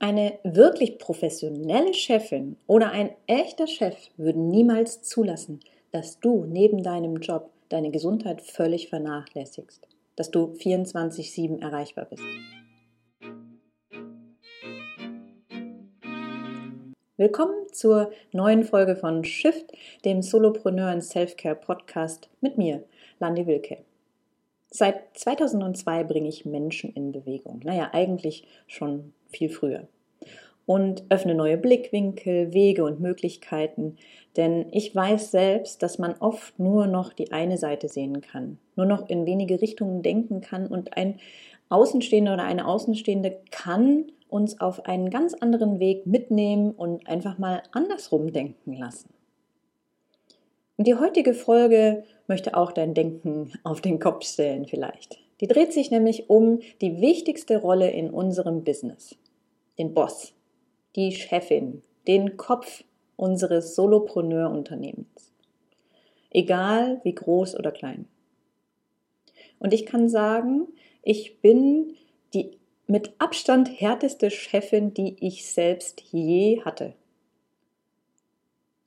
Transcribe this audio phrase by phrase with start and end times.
[0.00, 5.58] Eine wirklich professionelle Chefin oder ein echter Chef würden niemals zulassen,
[5.90, 12.22] dass du neben deinem Job deine Gesundheit völlig vernachlässigst, dass du 24/7 erreichbar bist.
[17.16, 19.72] Willkommen zur neuen Folge von Shift,
[20.04, 22.84] dem Solopreneur und Selfcare Podcast mit mir,
[23.18, 23.78] Landi Wilke.
[24.70, 27.60] Seit 2002 bringe ich Menschen in Bewegung.
[27.64, 29.88] Naja, eigentlich schon viel früher.
[30.66, 33.96] Und öffne neue Blickwinkel, Wege und Möglichkeiten,
[34.36, 38.84] denn ich weiß selbst, dass man oft nur noch die eine Seite sehen kann, nur
[38.84, 41.18] noch in wenige Richtungen denken kann und ein
[41.70, 47.62] Außenstehender oder eine Außenstehende kann uns auf einen ganz anderen Weg mitnehmen und einfach mal
[47.72, 49.08] andersrum denken lassen.
[50.78, 55.18] Und die heutige Folge möchte auch dein Denken auf den Kopf stellen vielleicht.
[55.40, 59.16] Die dreht sich nämlich um die wichtigste Rolle in unserem Business,
[59.76, 60.34] den Boss,
[60.94, 62.84] die Chefin, den Kopf
[63.16, 65.32] unseres Solopreneur-Unternehmens.
[66.30, 68.06] Egal wie groß oder klein.
[69.58, 70.68] Und ich kann sagen,
[71.02, 71.96] ich bin
[72.34, 72.52] die
[72.86, 76.94] mit Abstand härteste Chefin, die ich selbst je hatte.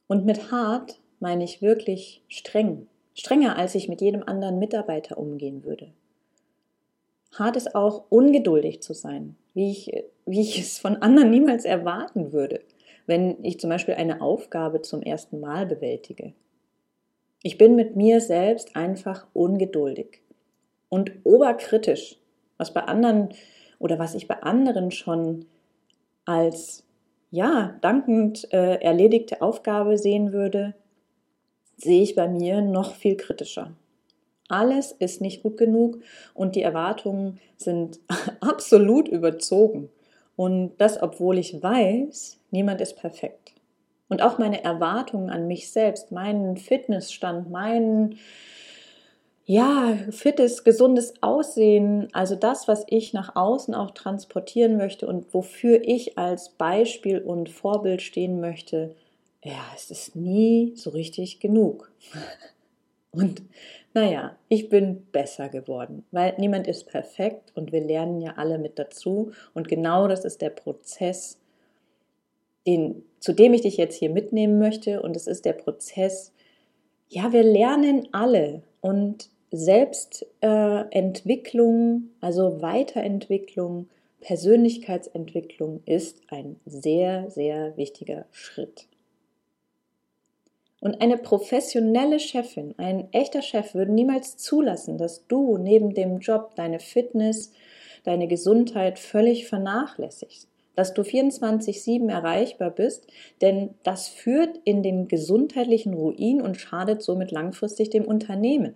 [0.07, 2.87] Und mit hart meine ich wirklich streng.
[3.13, 5.91] Strenger, als ich mit jedem anderen Mitarbeiter umgehen würde.
[7.33, 9.91] Hart ist auch ungeduldig zu sein, wie ich,
[10.25, 12.61] wie ich es von anderen niemals erwarten würde,
[13.05, 16.33] wenn ich zum Beispiel eine Aufgabe zum ersten Mal bewältige.
[17.43, 20.21] Ich bin mit mir selbst einfach ungeduldig
[20.89, 22.17] und oberkritisch,
[22.57, 23.29] was bei anderen
[23.79, 25.45] oder was ich bei anderen schon
[26.25, 26.85] als
[27.31, 30.75] ja, dankend äh, erledigte Aufgabe sehen würde,
[31.81, 33.71] sehe ich bei mir noch viel kritischer.
[34.47, 35.99] Alles ist nicht gut genug
[36.33, 37.99] und die Erwartungen sind
[38.41, 39.89] absolut überzogen.
[40.35, 43.53] Und das, obwohl ich weiß, niemand ist perfekt.
[44.09, 48.17] Und auch meine Erwartungen an mich selbst, meinen Fitnessstand, meinen
[49.45, 55.81] ja, fittes, gesundes Aussehen, also das, was ich nach außen auch transportieren möchte und wofür
[55.83, 58.95] ich als Beispiel und Vorbild stehen möchte,
[59.43, 61.91] ja, es ist nie so richtig genug.
[63.11, 63.43] Und
[63.93, 68.79] naja, ich bin besser geworden, weil niemand ist perfekt und wir lernen ja alle mit
[68.79, 69.33] dazu.
[69.53, 71.37] Und genau das ist der Prozess,
[72.65, 75.01] den, zu dem ich dich jetzt hier mitnehmen möchte.
[75.01, 76.31] Und es ist der Prozess,
[77.09, 83.89] ja, wir lernen alle und Selbstentwicklung, äh, also Weiterentwicklung,
[84.21, 88.87] Persönlichkeitsentwicklung ist ein sehr, sehr wichtiger Schritt.
[90.81, 96.55] Und eine professionelle Chefin, ein echter Chef würde niemals zulassen, dass du neben dem Job
[96.55, 97.53] deine Fitness,
[98.03, 103.05] deine Gesundheit völlig vernachlässigst, dass du 24/7 erreichbar bist,
[103.41, 108.73] denn das führt in den gesundheitlichen Ruin und schadet somit langfristig dem Unternehmen.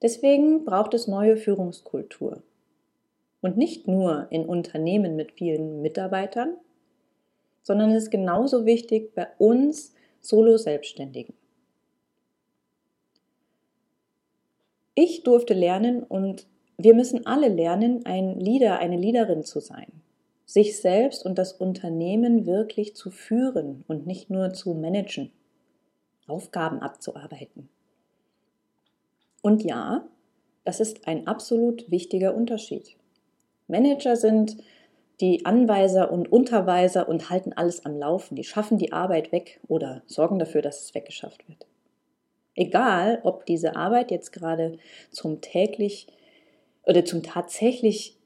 [0.00, 2.42] Deswegen braucht es neue Führungskultur.
[3.42, 6.56] Und nicht nur in Unternehmen mit vielen Mitarbeitern,
[7.62, 11.34] sondern es ist genauso wichtig bei uns Solo-Selbstständigen.
[14.94, 16.46] Ich durfte lernen und
[16.76, 19.90] wir müssen alle lernen, ein Leader, eine Leaderin zu sein.
[20.44, 25.30] Sich selbst und das Unternehmen wirklich zu führen und nicht nur zu managen,
[26.26, 27.68] Aufgaben abzuarbeiten.
[29.40, 30.06] Und ja,
[30.64, 32.96] das ist ein absolut wichtiger Unterschied.
[33.66, 34.58] Manager sind
[35.20, 38.34] die Anweiser und Unterweiser und halten alles am Laufen.
[38.34, 41.66] Die schaffen die Arbeit weg oder sorgen dafür, dass es weggeschafft wird.
[42.54, 44.78] Egal, ob diese Arbeit jetzt gerade
[45.10, 46.06] zum täglich
[46.84, 48.16] oder zum tatsächlich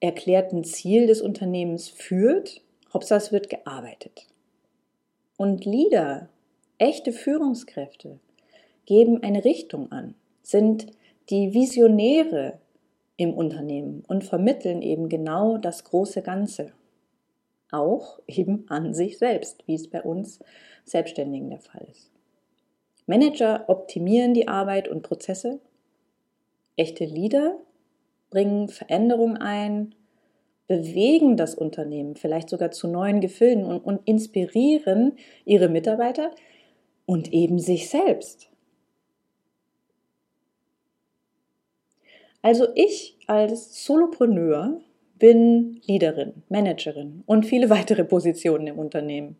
[0.00, 2.60] erklärten Ziel des Unternehmens führt,
[2.92, 4.26] Hauptsache es wird gearbeitet.
[5.36, 6.28] Und Leader,
[6.78, 8.20] echte Führungskräfte,
[8.86, 10.86] geben eine Richtung an, sind
[11.30, 12.58] die Visionäre,
[13.16, 16.72] im Unternehmen und vermitteln eben genau das große Ganze.
[17.70, 20.40] Auch eben an sich selbst, wie es bei uns
[20.84, 22.10] Selbstständigen der Fall ist.
[23.06, 25.60] Manager optimieren die Arbeit und Prozesse.
[26.76, 27.58] Echte Leader
[28.30, 29.94] bringen Veränderung ein,
[30.66, 35.12] bewegen das Unternehmen vielleicht sogar zu neuen Gefilden und, und inspirieren
[35.44, 36.30] ihre Mitarbeiter
[37.06, 38.50] und eben sich selbst.
[42.44, 44.78] Also ich als Solopreneur
[45.18, 49.38] bin Leaderin, Managerin und viele weitere Positionen im Unternehmen.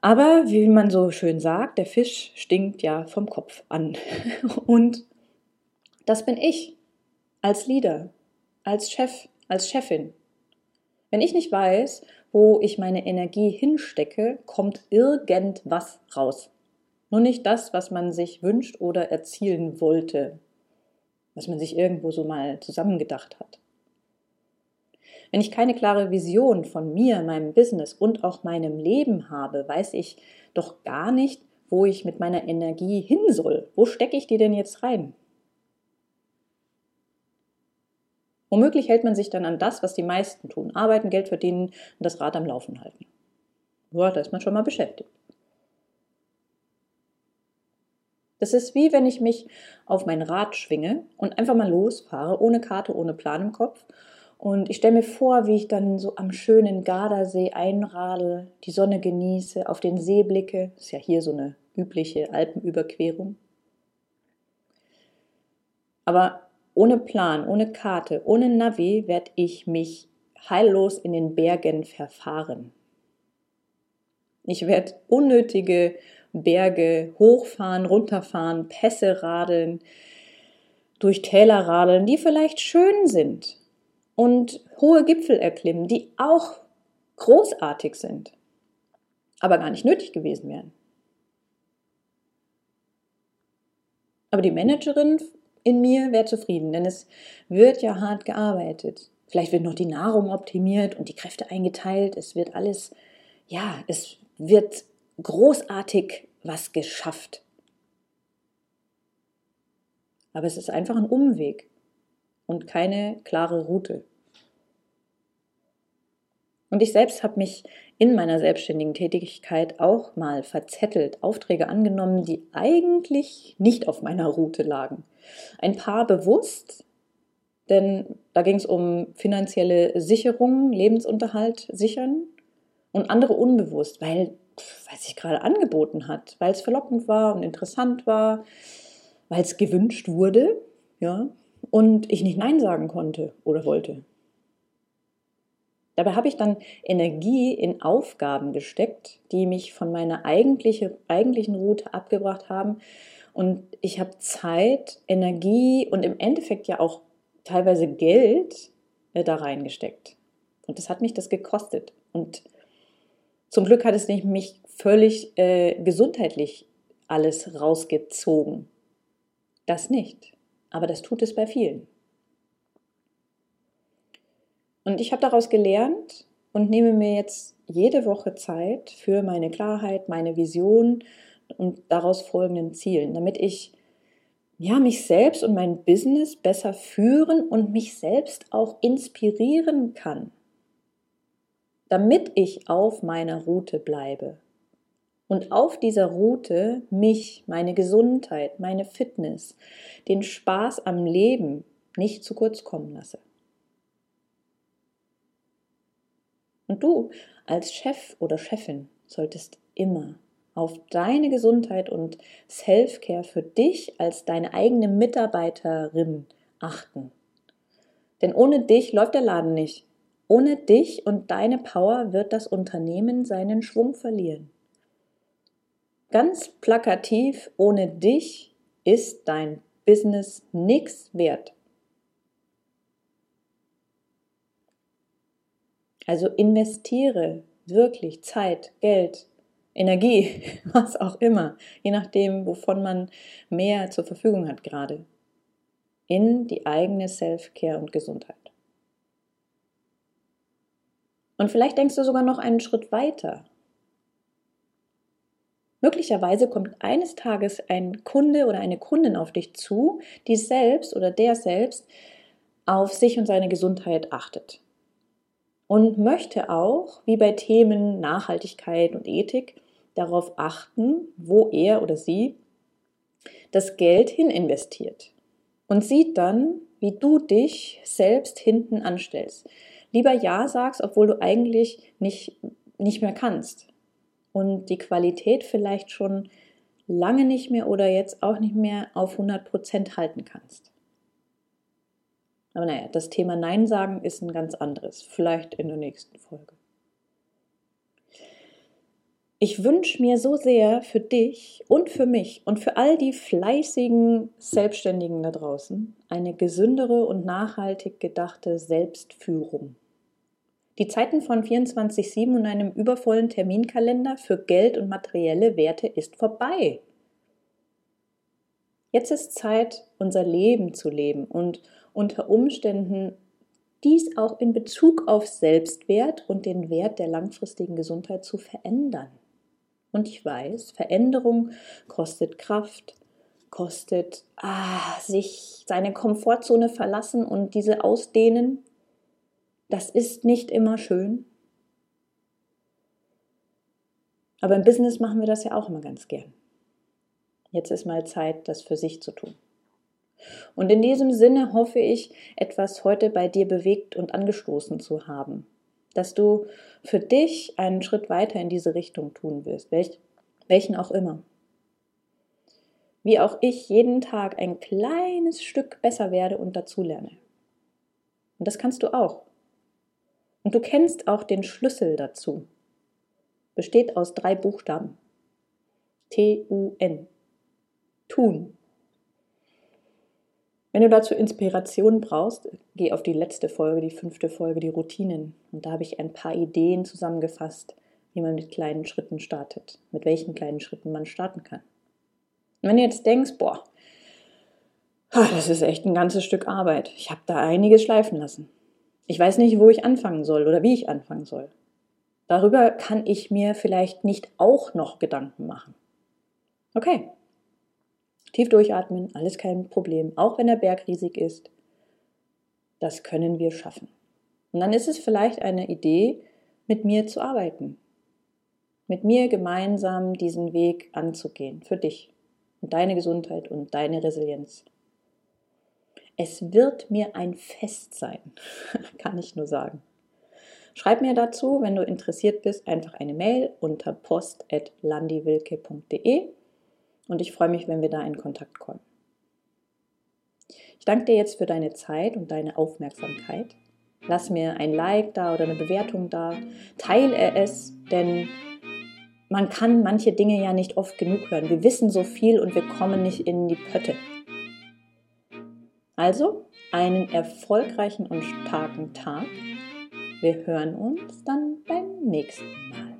[0.00, 3.96] Aber wie man so schön sagt, der Fisch stinkt ja vom Kopf an.
[4.66, 5.04] Und
[6.04, 6.76] das bin ich
[7.42, 8.10] als Leader.
[8.64, 10.12] als Chef, als Chefin.
[11.12, 16.50] Wenn ich nicht weiß, wo ich meine Energie hinstecke, kommt irgendwas raus.
[17.10, 20.40] Nur nicht das, was man sich wünscht oder erzielen wollte,
[21.34, 23.58] was man sich irgendwo so mal zusammengedacht hat.
[25.30, 29.94] Wenn ich keine klare Vision von mir, meinem Business und auch meinem Leben habe, weiß
[29.94, 30.18] ich
[30.52, 33.70] doch gar nicht, wo ich mit meiner Energie hin soll.
[33.74, 35.14] Wo stecke ich die denn jetzt rein?
[38.50, 40.76] Womöglich hält man sich dann an das, was die meisten tun.
[40.76, 43.06] Arbeiten, Geld verdienen und das Rad am Laufen halten.
[43.92, 45.08] Ja, da ist man schon mal beschäftigt.
[48.42, 49.46] Das ist wie wenn ich mich
[49.86, 53.84] auf mein Rad schwinge und einfach mal losfahre, ohne Karte, ohne Plan im Kopf
[54.36, 58.98] und ich stelle mir vor, wie ich dann so am schönen Gardasee einradel, die Sonne
[58.98, 60.72] genieße, auf den See blicke.
[60.76, 63.36] Ist ja hier so eine übliche Alpenüberquerung.
[66.04, 66.40] Aber
[66.74, 70.08] ohne Plan, ohne Karte, ohne Navi werde ich mich
[70.50, 72.72] heillos in den Bergen verfahren.
[74.42, 75.94] Ich werde unnötige
[76.32, 79.80] Berge hochfahren, runterfahren, Pässe radeln,
[80.98, 83.58] durch Täler radeln, die vielleicht schön sind,
[84.14, 86.60] und hohe Gipfel erklimmen, die auch
[87.16, 88.32] großartig sind,
[89.40, 90.72] aber gar nicht nötig gewesen wären.
[94.30, 95.18] Aber die Managerin
[95.64, 97.06] in mir wäre zufrieden, denn es
[97.48, 99.10] wird ja hart gearbeitet.
[99.28, 102.16] Vielleicht wird noch die Nahrung optimiert und die Kräfte eingeteilt.
[102.16, 102.94] Es wird alles,
[103.46, 104.84] ja, es wird
[105.20, 107.42] großartig was geschafft.
[110.32, 111.68] Aber es ist einfach ein Umweg
[112.46, 114.04] und keine klare Route.
[116.70, 117.64] Und ich selbst habe mich
[117.98, 124.62] in meiner selbstständigen Tätigkeit auch mal verzettelt, Aufträge angenommen, die eigentlich nicht auf meiner Route
[124.62, 125.04] lagen.
[125.58, 126.86] Ein paar bewusst,
[127.68, 132.22] denn da ging es um finanzielle Sicherung, Lebensunterhalt sichern
[132.90, 134.34] und andere unbewusst, weil
[134.88, 138.44] weil sich gerade angeboten hat, weil es verlockend war und interessant war,
[139.28, 140.60] weil es gewünscht wurde,
[141.00, 141.28] ja
[141.70, 144.04] und ich nicht Nein sagen konnte oder wollte.
[145.96, 151.92] Dabei habe ich dann Energie in Aufgaben gesteckt, die mich von meiner eigentliche, eigentlichen Route
[151.92, 152.78] abgebracht haben.
[153.34, 157.00] Und ich habe Zeit, Energie und im Endeffekt ja auch
[157.44, 158.70] teilweise Geld
[159.14, 160.16] äh, da reingesteckt.
[160.66, 161.92] Und das hat mich das gekostet.
[162.12, 162.42] Und
[163.52, 166.66] zum Glück hat es nicht mich völlig äh, gesundheitlich
[167.06, 168.68] alles rausgezogen.
[169.66, 170.32] Das nicht
[170.72, 171.86] aber das tut es bei vielen.
[174.84, 180.08] Und ich habe daraus gelernt und nehme mir jetzt jede Woche Zeit für meine Klarheit,
[180.08, 181.04] meine Vision
[181.56, 183.72] und daraus folgenden Zielen, damit ich
[184.58, 190.30] ja, mich selbst und mein Business besser führen und mich selbst auch inspirieren kann,
[191.92, 194.38] damit ich auf meiner Route bleibe
[195.28, 199.58] und auf dieser Route mich, meine Gesundheit, meine Fitness,
[200.08, 201.64] den Spaß am Leben
[201.98, 203.18] nicht zu kurz kommen lasse.
[206.66, 207.10] Und du
[207.44, 210.14] als Chef oder Chefin solltest immer
[210.54, 212.16] auf deine Gesundheit und
[212.48, 216.24] Self-Care für dich als deine eigene Mitarbeiterin
[216.58, 217.12] achten.
[218.22, 219.84] Denn ohne dich läuft der Laden nicht.
[220.28, 224.50] Ohne dich und deine Power wird das Unternehmen seinen Schwung verlieren.
[226.10, 228.54] Ganz plakativ, ohne dich
[228.84, 231.54] ist dein Business nichts wert.
[236.06, 239.28] Also investiere wirklich Zeit, Geld,
[239.74, 243.10] Energie, was auch immer, je nachdem, wovon man
[243.48, 245.04] mehr zur Verfügung hat gerade,
[246.06, 248.41] in die eigene Self-Care und Gesundheit.
[251.42, 253.44] Und vielleicht denkst du sogar noch einen Schritt weiter.
[255.80, 261.10] Möglicherweise kommt eines Tages ein Kunde oder eine Kundin auf dich zu, die selbst oder
[261.10, 261.84] der selbst
[262.64, 264.60] auf sich und seine Gesundheit achtet.
[265.66, 269.60] Und möchte auch, wie bei Themen Nachhaltigkeit und Ethik,
[269.96, 272.36] darauf achten, wo er oder sie
[273.50, 275.10] das Geld hin investiert.
[275.66, 279.48] Und sieht dann, wie du dich selbst hinten anstellst.
[279.92, 282.36] Lieber Ja sagst, obwohl du eigentlich nicht,
[282.78, 283.68] nicht mehr kannst
[284.32, 286.28] und die Qualität vielleicht schon
[286.86, 290.72] lange nicht mehr oder jetzt auch nicht mehr auf 100% halten kannst.
[292.54, 296.54] Aber naja, das Thema Nein sagen ist ein ganz anderes, vielleicht in der nächsten Folge.
[299.42, 304.28] ich wünsche mir so sehr für dich und für mich und für all die fleißigen
[304.38, 309.74] Selbstständigen da draußen eine gesündere und nachhaltig gedachte Selbstführung.
[310.78, 316.80] Die Zeiten von 24-7 und einem übervollen Terminkalender für Geld und materielle Werte ist vorbei.
[318.90, 321.62] Jetzt ist Zeit, unser Leben zu leben und
[321.92, 323.12] unter Umständen
[323.84, 329.10] dies auch in Bezug auf Selbstwert und den Wert der langfristigen Gesundheit zu verändern.
[329.90, 331.50] Und ich weiß, Veränderung
[331.88, 332.94] kostet Kraft,
[333.50, 338.64] kostet ah, sich seine Komfortzone verlassen und diese ausdehnen.
[339.72, 341.24] Das ist nicht immer schön.
[344.40, 346.32] Aber im Business machen wir das ja auch immer ganz gern.
[347.50, 349.34] Jetzt ist mal Zeit, das für sich zu tun.
[350.54, 355.46] Und in diesem Sinne hoffe ich, etwas heute bei dir bewegt und angestoßen zu haben
[355.94, 356.46] dass du
[356.82, 359.98] für dich einen Schritt weiter in diese Richtung tun wirst, welch,
[360.48, 361.22] welchen auch immer.
[363.02, 367.10] Wie auch ich jeden Tag ein kleines Stück besser werde und dazulerne.
[368.38, 369.22] Und das kannst du auch.
[370.42, 372.46] Und du kennst auch den Schlüssel dazu.
[373.54, 374.98] Besteht aus drei Buchstaben.
[376.10, 377.06] T-U-N.
[378.08, 378.56] Tun.
[380.72, 385.34] Wenn du dazu Inspiration brauchst, geh auf die letzte Folge, die fünfte Folge, die Routinen.
[385.52, 387.76] Und da habe ich ein paar Ideen zusammengefasst,
[388.14, 391.60] wie man mit kleinen Schritten startet, mit welchen kleinen Schritten man starten kann.
[392.62, 393.64] Und wenn du jetzt denkst, boah,
[395.10, 398.48] das ist echt ein ganzes Stück Arbeit, ich habe da einiges schleifen lassen.
[399.06, 401.50] Ich weiß nicht, wo ich anfangen soll oder wie ich anfangen soll.
[402.28, 405.74] Darüber kann ich mir vielleicht nicht auch noch Gedanken machen.
[406.74, 407.10] Okay,
[408.32, 411.50] Tief durchatmen, alles kein Problem, auch wenn der Berg riesig ist.
[412.78, 413.88] Das können wir schaffen.
[414.52, 416.22] Und dann ist es vielleicht eine Idee,
[416.66, 417.78] mit mir zu arbeiten.
[418.88, 422.08] Mit mir gemeinsam diesen Weg anzugehen, für dich
[422.62, 424.64] und deine Gesundheit und deine Resilienz.
[426.16, 428.20] Es wird mir ein Fest sein,
[428.98, 429.82] kann ich nur sagen.
[430.74, 436.28] Schreib mir dazu, wenn du interessiert bist, einfach eine Mail unter post.landiwilke.de
[437.08, 438.80] und ich freue mich, wenn wir da in Kontakt kommen.
[440.78, 443.54] Ich danke dir jetzt für deine Zeit und deine Aufmerksamkeit.
[444.08, 446.34] Lass mir ein Like da oder eine Bewertung da.
[446.76, 448.28] Teile es, denn
[449.28, 451.48] man kann manche Dinge ja nicht oft genug hören.
[451.48, 453.94] Wir wissen so viel und wir kommen nicht in die Pötte.
[456.02, 459.24] Also einen erfolgreichen und starken Tag.
[460.20, 462.91] Wir hören uns dann beim nächsten Mal.